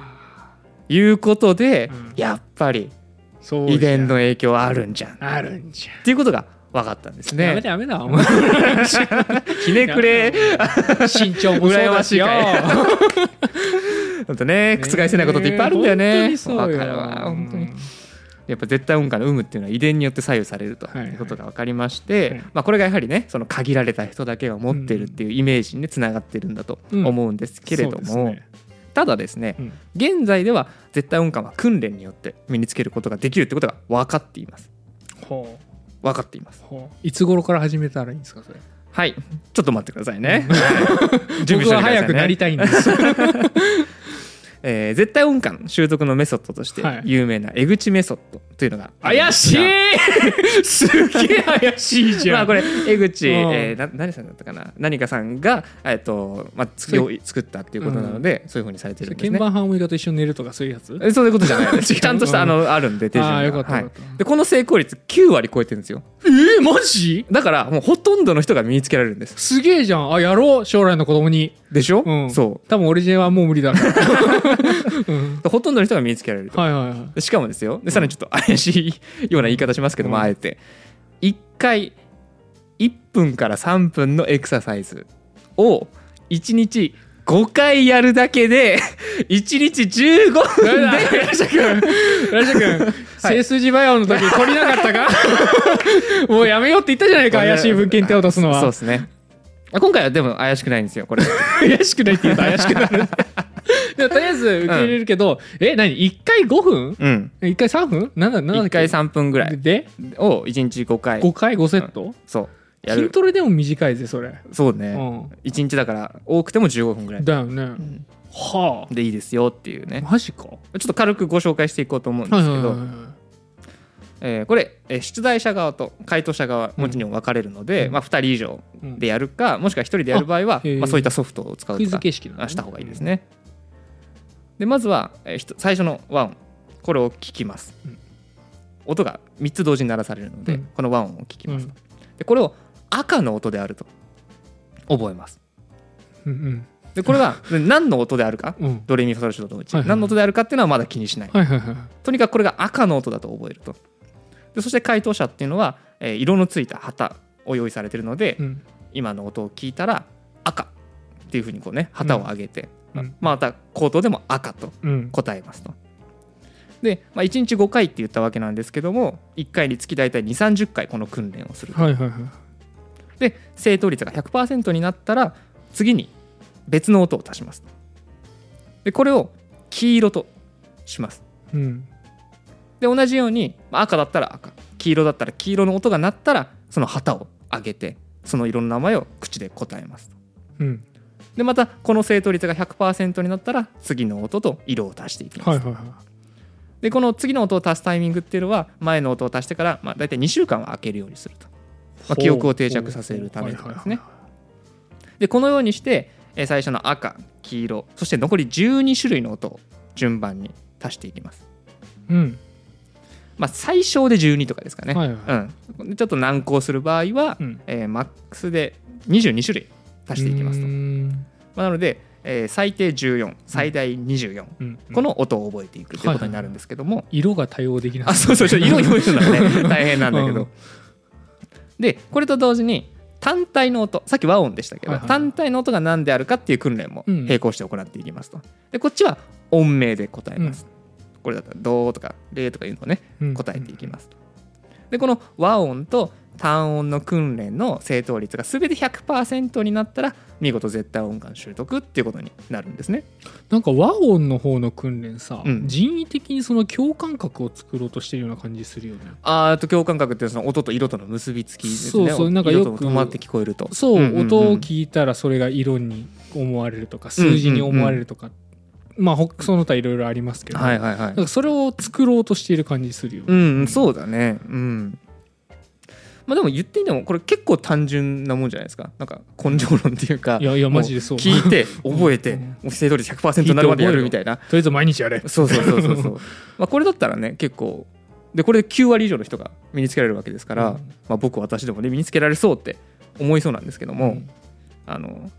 [0.88, 2.14] いうことで、うん。
[2.16, 2.92] やっぱり
[3.68, 5.12] 遺伝の影響あるんじゃん。
[5.14, 7.62] っあるんじていうことが分かったんですね。
[7.62, 7.68] て。
[7.68, 8.26] やめだお前
[9.66, 10.34] ひねくれ。
[11.02, 12.86] 身長もそうだしよ羨ま
[14.28, 16.12] 本当ね覆せないことっていっぱいあるんだよね。
[16.14, 16.62] 本当にそうよ。
[16.62, 17.70] わかるわ本当に
[18.48, 22.40] やっぱ絶対音感の有無っていうのは遺伝によって左右されるとはいうことが分かりまして、はい。
[22.54, 28.48] まあ、これがやはりねその限られた人だけが持ってるっていうイメージにねつながってるんだと思うんですけれども、そうですね。
[28.94, 29.72] ただですね、うん。
[29.96, 34.70] 現在では絶対音感は訓練によって身につけることができるってことが分かっています。
[35.22, 35.60] ほ
[36.02, 36.64] 分かっています。
[37.04, 38.60] いつ頃から始めたらいいんですかそれ？
[38.92, 39.14] はい。
[39.54, 41.98] ちょっと待ってくださいね、はい 準備してくださいね。
[41.98, 42.90] 早くなりたいんです
[44.68, 47.02] えー絶対音感習得のメソッドとしてはい。
[47.06, 50.64] 有名な江口メソッドというのが怪しい。
[50.64, 52.38] すげえ怪しいじゃん。
[52.38, 53.36] まあこれ江口、うん。
[53.54, 54.74] えーな何さんだったかな？
[54.78, 56.98] 何かさんが、えっとまあ、作
[57.40, 59.38] ったっていうことなので、そういうふうにされてるんですね。
[59.38, 60.98] 鍵盤ハーモニカと一緒に寝るとかそういうやつ？
[61.02, 63.38] えそういうことじゃない ちゃんとしたあのあるんで手順が。
[63.40, 63.86] あーよかったはい。
[64.18, 66.02] でこの成功率9割超えてるんですよ。
[66.26, 67.26] えー、マジ？
[67.32, 69.36] だからもうほとんどの人が身につけられるんです。
[69.38, 70.14] すげえじゃん。
[70.14, 71.54] あやろう将来の子供に。
[71.72, 72.32] でしょ、うん。
[72.32, 73.74] そ多分オリジナルはもう無理だ。
[75.08, 76.98] うん、うほとんどの人が身につけられると、はいはいはい。
[77.16, 77.82] でしかもですよ。
[77.84, 78.90] でさらにちょっと怪し
[79.28, 80.22] いような言い方しますけども、うん。
[80.22, 80.58] あえて。
[81.22, 81.94] 1回
[82.80, 85.08] 1分から3分のエクササイズ
[85.58, 85.88] を
[86.30, 86.94] 1日
[87.26, 88.78] 5回やるだけで
[89.30, 90.32] 1日15
[90.62, 91.82] 分ラでラシャ君
[92.32, 95.08] ラシャ君整数字バイオの時取りなかったか？
[96.30, 98.60] もうやめようって言ったじゃないか怪しい文献手を出すのは。
[98.62, 99.08] そうですね。
[99.72, 101.24] あ今回はでも怪しくないんですよこれ。
[101.68, 103.08] 怪しくないって言うと怪しくなる
[104.10, 106.96] とりあえず受け入れるけど、え何？1回5分？
[107.00, 107.32] うん。
[107.42, 108.12] 1回3分？
[108.16, 109.60] なんだなんだっ1け回3分ぐらい。
[109.60, 109.88] で？
[110.18, 111.22] を1日5回。
[111.22, 112.50] 5回5セット、そう。
[112.84, 113.02] やる。
[113.02, 117.22] 筋トレでも短いぜそれ、そうね、う1日だから多くても15分ぐらい。
[117.22, 118.06] ん、だよね、ん。
[118.32, 120.04] はでいいですよっていうね。
[120.06, 120.44] あマジか。
[120.44, 122.76] ちょっと軽くご紹介していこうと思うんではいすけど、
[124.22, 127.94] えーこれ、えー出題者側と回答者側もちろん分かれるので、うん。
[127.94, 129.00] まあ、2人以上うん。
[129.00, 132.50] でやるかもしくは1人でやる場合はまあ、そういったソフトを使うとか形式なのね。
[132.50, 133.26] した方がいいですね。
[134.60, 136.38] でまずは、えー最初の和音
[136.82, 137.98] これを聞きます、うん。
[138.86, 140.68] 音が3つ同時に鳴らされるので、うん。
[140.76, 141.74] この和音を聞きます、うん。
[142.18, 142.56] でこれを
[142.90, 143.86] 赤の音であると
[144.88, 145.40] 覚えます。
[146.26, 148.56] うんでこれがで 何の音であるか？
[148.60, 148.66] うん。
[148.68, 151.30] うんドレミファソラシドとうち、何の音であるかっていうのはまだ気にしない。
[152.04, 153.76] とにかくこれが赤の音だと覚えると。
[154.54, 158.62] でそして回答者っていうのは、えー色のついた旗を用意されているので、うん。
[158.94, 160.06] 今の音を聞いたら
[160.46, 160.68] 赤っ
[161.30, 163.14] ていうふうにこうね旗を上げて、うん。
[163.20, 165.10] また口頭でも赤とうん。
[165.12, 165.74] 答えますと。
[166.82, 172.22] で、まあ、1日5回って言ったわけなんですけども1回につき大体2 3 0回この訓練をすると、はいはいはい。
[173.20, 175.36] で正答率が100%になったら
[175.74, 176.10] 次に
[176.68, 177.64] 別の音を足します
[178.84, 179.32] でこれを
[179.70, 180.28] 黄色と
[180.86, 181.24] します。
[181.54, 181.88] うん。
[182.80, 184.52] で同じようにまあ赤だったら赤。
[184.78, 190.12] 黄色だったら黄色の音が鳴ったらその旗を上げてその色の名前を口で答えます
[190.60, 190.84] うん
[191.36, 195.84] でまたこの正答率が100%になったら次の音と色を足していきます、はいはいはい。
[196.82, 201.48] でこの次の音を足すタイミングっていうのは前の音を足してから、まあ、大体2週間は空けるようにすると、
[202.08, 204.00] まあ、記憶を定着させるためとかですね。
[205.20, 209.60] でこのようにして、えー最初の赤黄色そして残り12種類の音を
[209.96, 211.48] 順番に足していきます。
[212.10, 212.38] うん。
[213.38, 215.18] まあ最小で12とかですかね、はいはい
[215.80, 217.62] うん、でちょっと難航する場合は、うん。
[217.68, 218.76] えーマックスで
[219.08, 219.68] 22種類
[220.08, 220.68] 足していきますと。
[220.68, 224.80] まあなので、えー最低14最大24、うん。
[224.94, 228.10] この音を覚えていくということになるんですけども、色が多様できな。
[228.10, 229.64] あそうそうそう色々言うのはね。
[229.70, 230.48] 大変なんだけど、うん。
[231.80, 234.02] でこれと同時に単体の音。
[234.06, 237.26] さっき和音でしたけど、はいはい単体の音が何であるかっていう訓練もうん。
[237.26, 238.42] 並行して行っていきますと。
[238.72, 239.18] でこっちは
[239.52, 240.66] 音名で答えます、
[241.22, 243.34] これだったら「どう」とか「れ」とかいうのをねうん。
[243.36, 244.18] 答えていきますと。
[244.90, 253.04] でこの和音と単音の訓練の正答率が全て100%になったら見事絶対音感習得っていうことになるんですね。
[253.50, 255.68] なんか和音の方の訓練さ、うん。
[255.68, 259.02] 人為的にその共感覚を作ろうとしてるような感じするよね。
[259.24, 262.08] あーあと共感覚っていうのはその音と色との結びつきですね。
[262.10, 263.74] そうそうなんかよく色と伴って聞こえると。
[263.74, 264.22] そう、んんん。
[264.28, 268.30] 音を聞いたらそれが色に思われるとか数字に思われるとか、
[268.98, 271.28] まあほその他いろいろありますけど、はいはいはい。
[271.28, 274.40] それを作ろうとしている感じするよ、うんそうだね。
[274.50, 274.98] うん
[276.28, 278.92] まあでも言ってみてもこれ結構単純なもんじゃないですか。
[278.98, 280.40] なんか根性論っていうか。
[280.42, 281.18] いやいやマジでそう。
[281.18, 282.40] 聞いて覚えてうん。
[282.42, 284.38] もう正答率100%になるまでやるみたいな。
[284.38, 285.20] とりあえず毎日やれ。
[285.28, 286.14] そうそうそうそうそう。
[286.58, 287.86] まあこれだったらね結構。
[288.34, 290.76] でこれで9割以上の人が身につけられるわけですから、うん。
[291.08, 292.78] まあ、僕私でもね身につけられそうって
[293.20, 294.30] 思いそうなんですけども、うん。
[294.88, 295.30] あの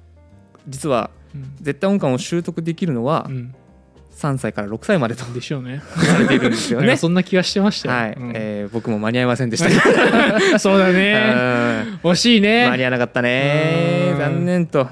[0.68, 1.53] 実はうん。
[1.61, 3.55] 絶対音感を習得できるのはうん
[4.16, 5.24] 3歳から6歳までと。
[5.35, 5.83] でしょうね。
[6.18, 6.96] れているんですよね。
[6.96, 8.33] そんな気がしてましたよ、はい、うん。
[8.35, 9.68] えー僕も間に合いませんでした。
[10.59, 12.00] そうだうねん。
[12.02, 12.66] 惜しいね。
[12.66, 14.09] 間に合わなかったね。
[14.12, 14.18] うん。
[14.18, 14.88] 残念と。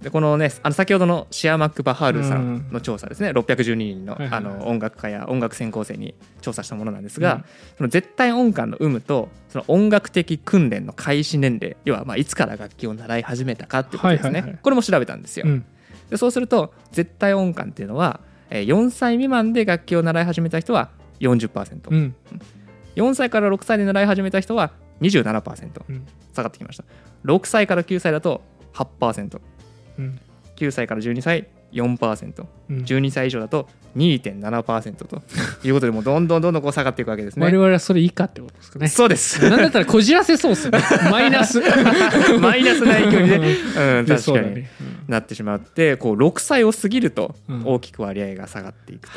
[0.00, 3.30] でこのねあの先ほどのシアマック・バハールさんの調査ですね。
[3.30, 7.44] 612人の,、あの音楽家や音楽専攻生に調査したものなんですが、うん。
[7.78, 15.64] その絶対音感の有無とその音楽的訓練の開始年齢要はまあいつから楽器を習い始めたかっていうことですね、これも調べたんですよ、うん
[16.10, 20.90] でそうすると絶対音感っていうのはえー4歳未満で楽器を習い始めた人は
[21.20, 22.14] 40%、うん。
[22.96, 26.06] 4歳から6歳で習い始めた人は27%うん。
[26.34, 26.84] 下がってきました。
[27.24, 28.42] 6歳から9歳だと
[28.74, 29.40] 8%9
[29.98, 30.20] うん。
[30.70, 33.10] 歳から12歳 4%12 うん。
[33.10, 35.22] 歳以上だと2.7%と。
[35.64, 37.44] いうことでもうどんどんどんどんこう下がっていくわけですね。
[37.46, 38.88] 我々はそれ以下ってことですかね。
[38.88, 39.48] そうです。
[39.48, 40.78] なんだったらこじらせそうっすね。
[41.10, 41.60] マイナス。
[42.40, 43.36] マイナスな影響 にね、
[43.98, 44.18] うん、で確かに。
[44.18, 44.70] そうだね
[45.08, 47.62] なってしまってこう6歳を過ぎるとうん。
[47.66, 49.08] 大きく割合が下がっていく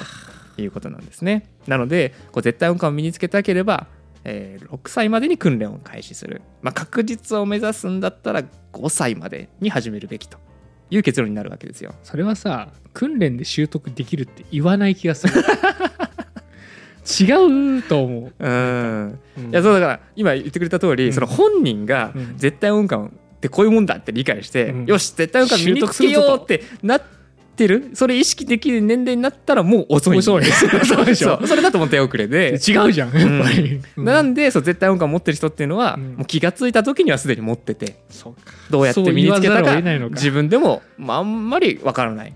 [0.56, 1.50] ということなんですね。
[1.68, 3.88] なのでこう絶対音感を身につけたければ、
[4.24, 10.38] えー6歳までに訓練を開始する、まあ、確実を目指すんだったら5歳までに始めるべきと
[10.90, 11.94] いう結論になるわけですよ。
[12.04, 15.34] それはさ訓練で習得できるって言わない気がする。
[17.10, 19.20] 違うと思う、うん。
[19.38, 19.50] うん。
[19.50, 21.14] いやそうだから今言ってくれた通り、うん。
[21.14, 22.38] その本人がうん。
[22.38, 23.18] 絶対音感
[23.48, 24.86] ってこういうもんだって理解して、うん。
[24.86, 27.02] よし絶対音感身につけようってなっ
[27.56, 27.92] てる。
[27.94, 30.18] それ意識できる年齢になったらもう遅い。
[30.18, 30.44] ん遅い
[30.86, 31.46] そうでしょ。
[31.48, 32.60] それだともう手遅れで。
[32.68, 33.18] 違うじゃん。
[33.18, 34.06] やっぱり、うん。
[34.06, 36.04] なんでそう絶対音感持ってる人っていうのは、うん。
[36.16, 37.96] もう気がついた時にはすでに持ってて
[38.70, 39.82] どうやって身につけたか
[40.12, 42.30] 自分でも、まあ、あんまりわからない。
[42.30, 42.34] っ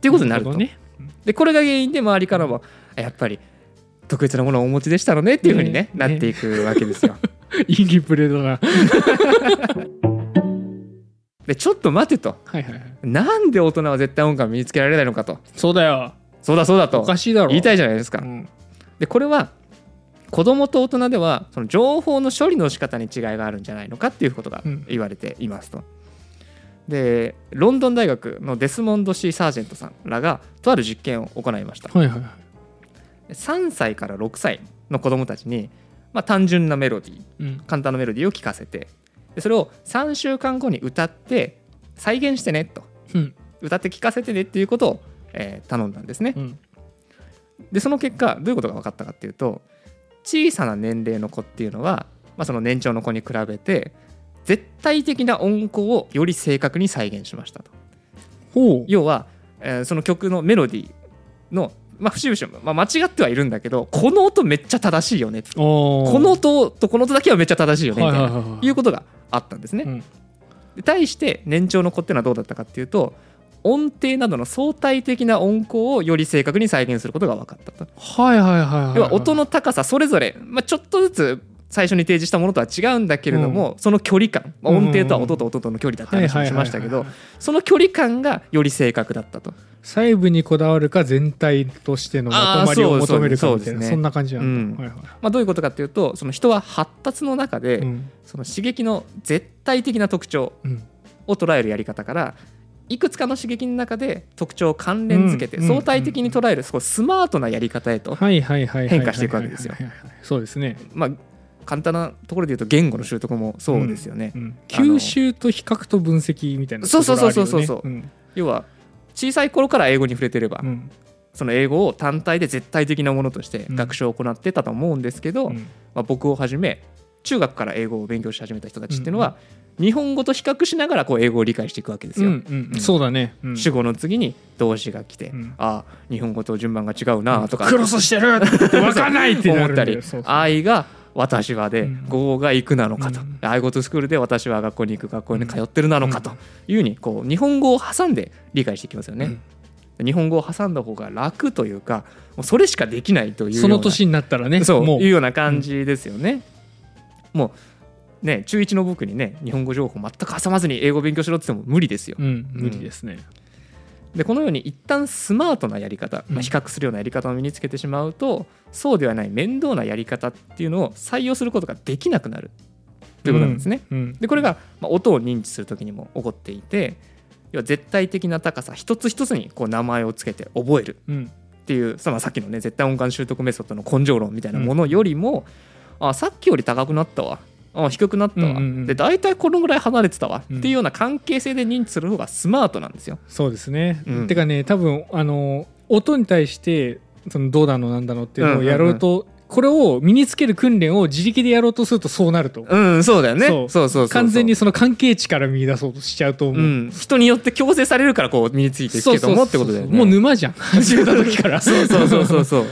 [0.00, 0.54] ていうことになると。
[0.54, 0.78] ね。
[1.24, 2.62] でこれが原因で周りからも
[2.96, 3.38] やっぱり
[4.08, 5.82] 特別なものをお持ちでしたのねっていうふうにね。
[5.82, 5.90] ね。
[5.94, 7.16] なっていくわけですよ。
[7.68, 8.60] いいリプレーだな
[11.46, 12.38] でちょっと待てと。
[12.44, 12.82] はいはいはい。
[13.02, 15.38] なんで大人は絶対音感身につけられないのかと。
[15.54, 16.14] そうだよ。
[16.40, 17.00] そうだそうだと。
[17.00, 17.50] おかしいだろ。
[17.50, 18.20] 言いたいじゃないですか。
[18.22, 18.48] うん。
[18.98, 19.50] でこれは
[20.30, 24.86] 子供と大人ではその情報の処理の仕方に違いがあるんじゃないのかっていうことがうん。
[24.88, 25.84] 言われていますと。
[26.88, 31.90] でロンドン大学のデスモンド・シー・サージェントさんらがとある実験を行いました。
[31.96, 33.32] はいはいはい。
[33.32, 35.70] 3歳から6歳の子供たちに、
[36.14, 37.60] まあ、単純なメロディーうん。
[37.66, 38.88] 簡単なメロディーを聞かせて
[39.34, 41.60] でそれを3週間後に歌って
[41.96, 42.82] 再現してねと。
[43.14, 43.34] うん。
[43.60, 46.34] 歌って聞かせてねっていうことを、えー頼んだんですね。
[46.36, 46.58] うん。
[47.72, 49.62] でその結果どういうことが分かったかっていうと
[50.22, 53.92] 小さな年齢の子っていうのは、まあ、その年長の子に比べて
[54.44, 57.70] 絶対的な音符をより正確に再現しましたと。
[58.54, 58.84] ほう。
[58.88, 59.26] 要は、
[59.60, 60.90] えーその曲のメロディー
[61.52, 65.42] の、まあ、節々、まあ、間違ってはいるんだけどこの音めっちゃ正しいよね。
[65.42, 69.84] ここの音とこの音だけはめっちゃ正しいよねみたいうことがあったんですね。
[69.84, 70.04] うん。
[70.76, 73.14] で対して年長の子っていうのはどうだったかっていうと
[73.62, 77.86] 音程などの相対的な音符をより正確に再現することが分かったと。
[77.96, 78.96] はいはいはいはい。
[78.96, 81.42] 要は音の高さそれぞれ、まあ、ちょっとずつ
[81.74, 87.04] 最初に提示したものとは違うんだけれども、その距離感、まあ音程とは音と音との距離だって話をしましたけど
[87.40, 89.52] その距離感がより正確だったと。
[89.82, 94.88] 細部にこだわるか全体としてのまとまりを求めるかみたいなそんな感じなんだ、うん。
[94.88, 95.06] はいはい。
[95.20, 98.10] まあ、どういうことかっていうとその人は発達の中で、うん。
[98.24, 100.82] その刺激の絶対的な特徴うん。
[101.26, 102.34] を捉えるやり方から
[102.88, 109.74] いくつかの刺激の中で特徴を関連づけてうん相対的に捉える少しスマートなやり方へと、変化していくわけですよ。
[110.22, 111.10] そうですね、まあ
[111.64, 114.32] 簡単なところで言うと言語の習得もそうですよね。
[114.34, 118.64] うんあの吸収と比較と分析みたいなそうそうそうそうそうところあるよね要は
[119.14, 120.90] 小さい頃から英語に触れてれば、うんうん
[121.34, 125.66] その英語を単体で絶対的なものとして学習を行ってたと思うんですけど、うん。
[125.92, 126.82] まあ、僕をはじめ
[127.24, 129.36] 中学から英語を勉強し始めた人たちっていうのは、
[129.80, 132.28] 日本語と比較しながらこう英語を理解していくわけですよ。
[132.28, 132.80] うんうんうん。
[132.80, 133.56] そうだね、うん。
[133.56, 135.54] 主語の次に動詞が来て、うん。
[135.58, 140.32] ああ日本語と順番が違うなとか、クロスしてるって分かんないって思ったりよそうそう。
[140.32, 142.08] 愛が私はでうん。
[142.08, 143.38] 語が行くなのかと、うん。
[143.40, 146.32] 愛語とスクールで私は学校に行く学校に通ってるなのかと
[146.68, 149.38] いうふうにこう日本語を挟んで理解していきますよね。
[150.02, 152.04] 日本語を挟んだ方が楽というか
[152.36, 155.00] もうそれしかできないというようなその年になったらねそうもう。
[155.00, 156.42] いうような感じですよね。
[157.32, 157.52] も
[158.22, 162.16] うね中1の僕にね日本語情報全く挟まずに英語を勉強しろって言っても無理ですよ。
[162.18, 163.18] うん無理ですね、
[164.14, 166.34] でこのように一旦スマートなやり方、うん。
[166.36, 172.50] まあ、比較するようなやり方を身につけてしまうと、そうではない面倒なやり方っていうのを採用することができなくなる。
[173.22, 173.80] ということなんですね。
[173.90, 174.12] うん。
[174.14, 176.94] でこれが、まあ、音を認知する時にも起こっていて
[177.52, 180.96] 要は絶対的な高さ一つ一つにこう名前をつけて覚える。
[181.08, 181.30] うん。
[181.64, 185.46] っていうさっきのね絶対音感習得メソッドの根性論みたいなものよりも、
[185.98, 187.38] あさっきより高くなったわ
[187.74, 188.86] あ低くなったわ、うんうんうん。
[188.86, 190.58] で大体このぐらい離れてたわ、うん。
[190.58, 193.18] っていうような関係性で認知する方がスマートなんですよ。
[193.28, 194.26] そうですね、うん。
[194.26, 202.76] てかね多分あの音に対してそのどうだのなんだのっていうのをやろうと、これを身につける訓練を自力でやろうとするとそうなると思う。
[202.76, 203.46] うんそうだよね。
[203.46, 203.68] そう。
[203.68, 204.08] そうそうそうそう。
[204.08, 209.96] 完全にその関係値から見出そうとしちゃうと思う、うん、人によって強制されるからこう身についていくけどもってことだよね。
[209.96, 210.52] もう沼じゃん。
[210.52, 211.60] 始めた時から。
[211.60, 212.64] そ うそうそうそうそう。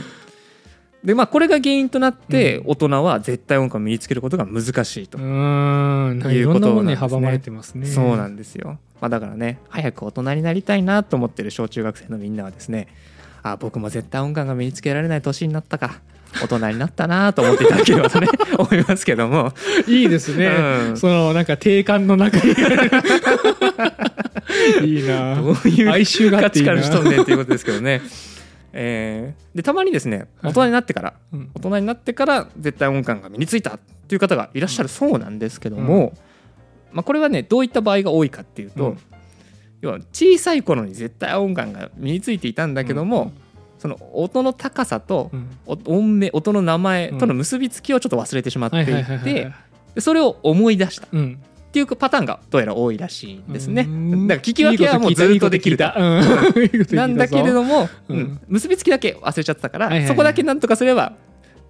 [1.03, 2.71] でまあこれが原因となってうん。
[2.71, 5.27] 大人は絶対音感を身につけることが難しいと、うーん。
[5.27, 7.85] なんかいろんなものに阻まれてますね。
[7.85, 12.87] そうなんですよ、まあ、だからね早く大人になりたいなと思ってる小中学生のみんなはですね
[13.41, 16.01] あ僕も絶対音感が身につけられない年になったか。
[16.41, 19.53] 大人になったなと思っていただければとね 思いますけども。
[19.87, 20.97] いいですね、うん。
[20.97, 22.53] そのなんか定感の中に。
[24.83, 25.35] いいな。
[25.35, 26.81] どういう哀愁があ価っていいな。
[26.81, 28.01] 値観の人ねっていうことですけどね。
[28.73, 31.51] えーでたまにですね大人になってから、うん。
[31.53, 36.13] 大人になってから絶対音感が身についたっていう方がいらっしゃるそうなんですけども、
[36.91, 38.97] まあ、これはねどういった場合が多いかっていうと、うん。
[39.81, 43.33] 要は小さい頃に絶対音感が身についていたんだけども、
[43.83, 45.29] その音の高さと
[45.65, 49.51] 音名音の名前との結びつきをちょっと忘れてしまっていて
[49.93, 51.07] でそれを思い出した
[51.81, 53.83] っうんていうパターンがどうやら多いらしいんですね。
[53.83, 54.27] うん。
[54.27, 55.83] だから聞き分けはもうずっとできると。
[56.95, 58.17] なんだけれども、うん。
[58.17, 58.39] うん。
[58.47, 61.13] 結びつきだけ忘れちゃってたから、そこだけなんとかすれば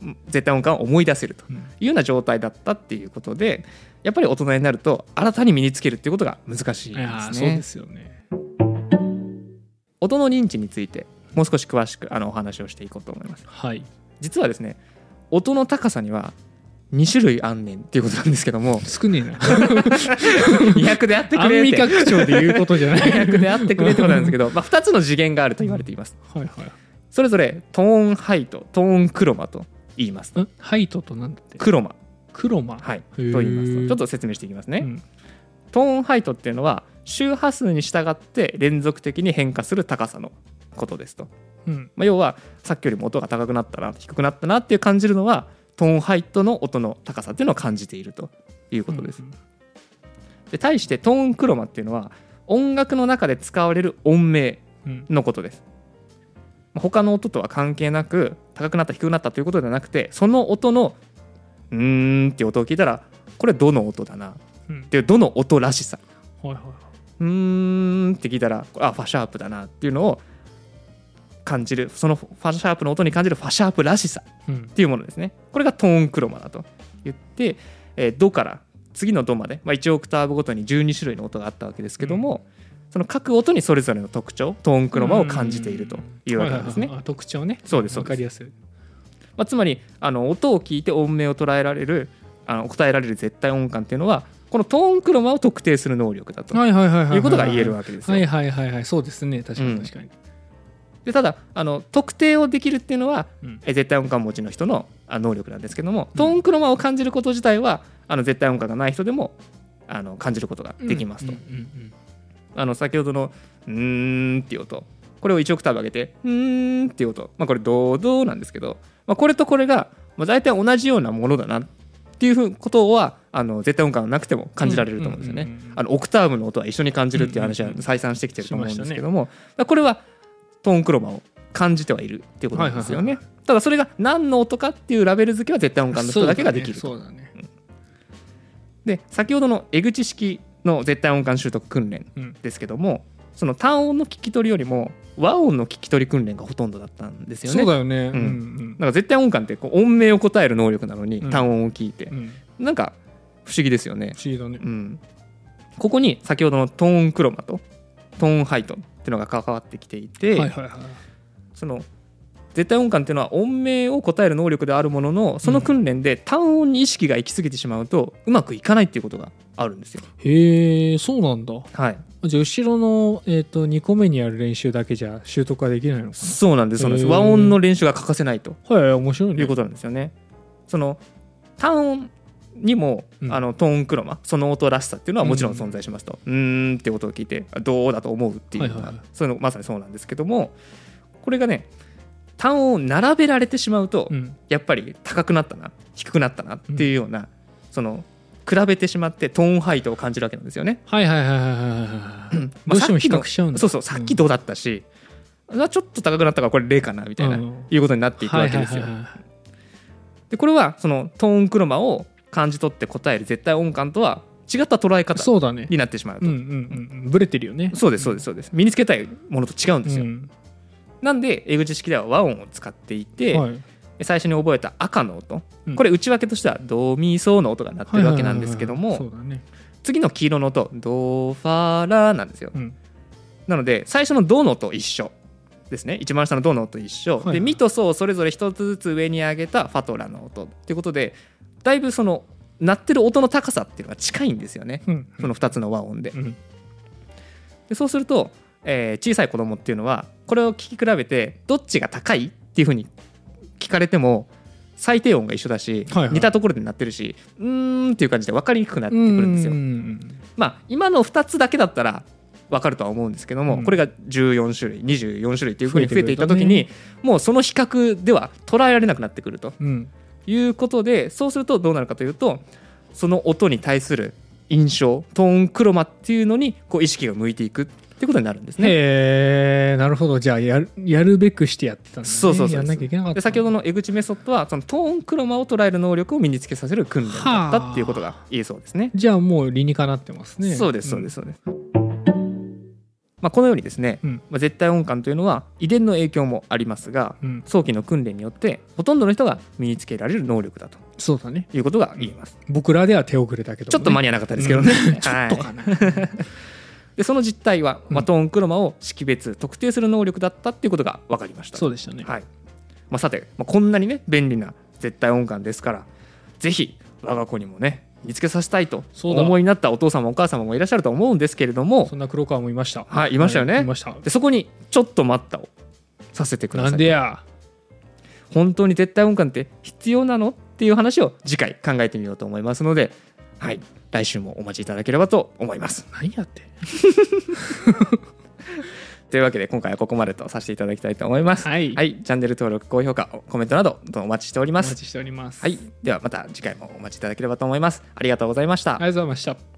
[0.03, 3.63] うん絶対音感を思い出せるとうんいうような状態だったっていうことで
[4.03, 7.61] やっぱり大人になると新たに身につけるっていうことが難しいいでやーそうですね。
[7.61, 8.11] すよね。
[10.01, 13.45] 音の認知についてもう少し詳しくあのお話をしていこうと思います。
[13.47, 13.83] はい。
[14.19, 14.75] 実はですね
[15.31, 16.33] 音の高さには
[16.93, 18.79] 2種類あんねんっていうことなんですけども。
[18.85, 19.37] 少ねえな。
[19.37, 21.71] 200であってくアンれって。
[21.71, 22.99] ミカ口調で言うことじゃない。
[22.99, 26.15] 200であってくれってことなんですけど、まあ、2つの次元があると言われています。
[26.33, 26.71] はいはい。
[27.09, 29.65] それぞれ tone height tone chroma と
[29.97, 30.39] 言います。
[30.39, 31.57] ん height となんだって？
[31.57, 32.77] chroma。chroma？
[32.79, 33.87] はい、と言いますと。
[33.87, 35.01] ちょっと説明していきますね、うん。
[35.71, 40.31] tone height っていうのは周波数に従って連続的に変化する高さの
[40.75, 41.27] ことですと、
[41.67, 41.91] うん。
[41.95, 48.29] まあ、要はさっきよりも音が高くなったな低くなったなっていう感じるのは tone height の音の高さっていうのを感じていると
[48.71, 49.23] いうことです、
[50.51, 52.11] で対して tone chroma っていうのは
[52.47, 55.63] 音楽の中で使われる音名うんのことです。
[56.73, 60.95] まあ他の音とは関係なく高くなった低くなったということではなくてその音の
[61.71, 63.03] うーんっていう音を聞いたら
[63.37, 64.33] これどの音だなっ
[64.69, 65.99] うんていうどの音らしさ。
[66.41, 66.63] はいはい。
[67.19, 70.21] うーんって聞いたらあファシャープだなっていうのを
[71.43, 74.55] 感じるそのファシャープの音に感じるファシャープらしさうん。
[74.55, 75.31] っていうものですね。
[75.51, 76.63] これがトーンクロマだと
[77.03, 77.55] 言って、
[77.97, 78.59] えードから
[78.93, 82.45] 次のドまで、まあ、1オクターブごとに12種類の音があったわけですけども、
[82.91, 86.89] その各音にそれぞれの特徴トーンクロマを感じているというわけなんですね。
[87.03, 87.59] 特徴ね。
[87.65, 88.11] そうですそうです。
[88.11, 88.45] わかりやすい。
[89.35, 92.07] まあ、つまりあの音を聞いて音名を捉えられる
[92.45, 98.13] あの答えられる絶対音感っていうのはこのトーンクロマを特定する能力だとはいはいはいはいいうことが言えるわけですよ。
[98.13, 98.85] はいはいはいはい。
[98.85, 99.41] そうですね。
[99.41, 99.75] 確かうん。
[99.75, 100.09] に確かに
[101.05, 103.59] でただあの特定をできるっていうのはうん。
[103.65, 109.31] え絶対音感持ちの人のあ能力なんですけどもトーンクロマを感じること自体はあの絶対音感がない人でも
[109.87, 111.31] あの感じることができますと。
[111.31, 111.37] うん。
[111.37, 111.55] うん。
[111.55, 111.93] うん。
[112.55, 113.31] あの先ほどの
[113.67, 114.83] 「うーん」っていう音。
[115.19, 119.87] これを1オクターブ上げて「うーん」っていう音、まあ、これ「ドド」なんですけど、まあ、これとこれが、
[120.17, 121.63] まあ、大体同じようなものだなっ
[122.19, 125.59] ていうことはあの絶対音感はなくても感じられると思うんですよね。
[125.87, 130.01] オクターブの音は一緒に感じるっていう話はうんうんうん再三してきてると思うんですけども、だからこれは
[130.63, 131.21] トーンクロマを
[131.51, 133.15] 感じてはいるっていうことなんですよね。
[133.15, 136.79] はいただそれが何の音かっていうラベル付けは絶対音感の人だけができると。
[136.79, 137.29] そうだね。
[138.85, 142.05] で先ほどの江口式の絶対音感習得訓練
[142.41, 147.63] ですけどもその単音の聞き取りよりも和音の聞き取り訓練がほとんどだったんですうんよね。
[147.63, 148.11] そうだよね。
[148.13, 148.73] ううんん。
[148.73, 151.29] だから絶対音感ってこう音名を答える能力なのにうん。
[151.29, 152.17] 単音を聞いて、うん
[152.59, 152.65] うん。
[152.65, 152.93] なんか
[153.43, 154.13] 不思議ですよね。
[154.15, 154.59] 不思議だね。
[154.61, 154.99] うん、
[155.77, 157.59] ここに先ほどのトーンクロマと
[158.19, 160.71] トーンハイトンっていうのが関わってきていて、はいはいはい。
[161.53, 161.83] その
[162.53, 170.03] 絶対音感っていうのは音名を答える能力であるもののその訓練で単音に意識が行き過ぎてしまうとうまくいかないっていうことがあるんですよ。
[170.19, 171.53] へえそうなんだ。
[171.53, 177.09] はい、じゃあ後ろの、えー、と2個目にやる練習だけじゃ習得はできないのかそうなんですそうなんです。
[177.09, 179.41] 和音の練習が欠かせないとなはい面白いね。
[179.41, 180.13] いうことなんですよね。
[180.67, 180.97] その
[181.57, 182.09] 単音
[182.55, 183.33] にも、うん。
[183.33, 189.05] あのトーンクロマその音らしさっていうのはもちろん存在しますと、うーんって音を聞いてどうだと思うっていうのが、はいはいはい。
[189.13, 190.51] そういうのまさにそうなんですけども
[191.23, 191.67] これがね
[192.37, 194.35] 単音を並べられてしまうと、うん。
[194.49, 197.27] やっぱり高くなったな低くなったなっていうような、
[197.71, 198.03] その
[198.49, 200.81] 比べてしまってトーンハイトを感じるわけなんですよね。
[200.85, 204.83] はいはいはいはいはいはいうんどうしても比較しちゃうんだそうそうさっきどうだったし、
[205.49, 208.81] あちょっと高くなったからこれ0かなみたいな、うんいうことになっていくわけですよ。
[208.81, 209.23] はいはいはいはい
[210.33, 215.67] でこれはそのトーンクロマを感じ取って答える絶対音感とは違った捉え方そうだね。
[215.69, 216.25] になってしまうと。
[216.25, 217.71] うんうんうんブレてるよね。
[217.75, 218.23] そうですそうです。
[218.25, 220.29] そうです身につけたいものと違うんですよ、うん。
[221.01, 223.61] なんで江口式では和音を使っていて、はい。
[224.01, 225.75] 最初に覚えた赤の音、うん。
[225.75, 229.11] これ内訳としてはドミソの音が鳴ってるわけなんですけども、
[229.83, 232.73] 次の黄色の音ドファラなんですよ、うん。
[233.47, 235.11] なので最初のドの音一緒
[235.69, 235.97] ですね。
[236.01, 237.33] 一番下のドの音一緒、はいはい。
[237.35, 240.45] でミとソをそれぞれ一つずつ上に上げたファトラの音。
[240.45, 241.13] っていうことで
[241.63, 242.23] だいぶその
[242.59, 245.07] 鳴ってる音の高さっていうのが近いんですよね、うん。
[245.19, 246.11] その2つの和音で。
[246.11, 246.35] うん。
[247.67, 248.31] でそうすると、
[248.63, 252.87] えー小さい子供っていうのはこれを聞き比べてどっちが高いっていうふうに
[253.59, 254.27] 聞かれても
[254.75, 256.13] 最低音が一緒だし、はいはい。
[256.13, 259.53] 似たところで鳴ってるしうーんっていう感じで分かりにくくなってくるんですよ。
[259.53, 259.55] う。
[259.55, 259.99] ん
[260.37, 262.03] まあ今の2つだけだったら
[262.49, 263.63] 分かるとは思うんですけども、うん。
[263.63, 266.67] これが14種類24種類っていうふうに増えていった時に、
[267.01, 269.53] もうその比較では捉えられなくなってくると。
[269.59, 269.87] うん
[270.27, 272.39] いうことでそうするとどうなるかというと
[272.93, 274.13] その音に対する
[274.49, 278.67] 印象トーンクロマっていうのにこう意識が向いていくっていうことになるんですね。
[278.69, 288.91] へえなるほどじゃあやるやるべくしてやってたんだ、ね、そうそうそうやんなきゃいけなかったで先ほどの江口メソッドはそのトーンクロマを捉える能力を身につけさせる訓練だったっていうことが言えそうですね。
[288.93, 291.82] じゃあもう理にかなってますねそうですそうですそうです。
[293.23, 294.21] まあ、このようにですね、うん。
[294.29, 301.47] まあ、絶対音感というのは遺伝の影響もありますがうん、うん、早期の訓練によってほとんどの人が身につけられる能力だとそうだね。
[301.53, 302.37] いうことが言えます。
[302.49, 304.73] 僕らでは手遅れだけど、ね、ちょっと間に合わなかったですけどね。
[304.87, 304.99] うん。
[304.99, 305.63] ちょっとはいかな、
[306.97, 308.05] でその実態は、まあ、うん。
[308.05, 311.57] トーンクロマを識別特定する能力だったっていうことが分かりました。
[311.57, 312.23] そうでしたね、はい。
[312.89, 315.85] まあ、さて、まあ、こんなにね便利な絶対音感ですから
[316.39, 322.85] ぜひ我が子にもね見つけさせたいと思いになったお父様お母様もいらっしゃると思うんですけれどもそんな黒川もいました。
[322.87, 323.61] はいいましたよね。
[323.61, 323.93] いました。
[324.03, 325.49] でそこにちょっと待ったを
[326.11, 327.23] させてくだなさいんでや。
[328.33, 332.91] 本当に絶対音感って必要なのっていう話を次回考えてみようと思いますので、
[333.37, 333.59] はい、
[333.91, 335.87] 来週もお待ちいただければと思います。
[335.93, 336.41] 何やって
[339.13, 341.47] というわけで今回はここまでとさせていただきたいと思います。
[341.47, 344.69] はいはい、チャンネル登録高評価コメントなどお待ちしております。
[344.69, 347.83] お待ちしておりますはい、ではまた次回もお待ちいただければと思います。
[347.93, 348.73] ありがとうございました。
[348.73, 349.52] ありがとうございました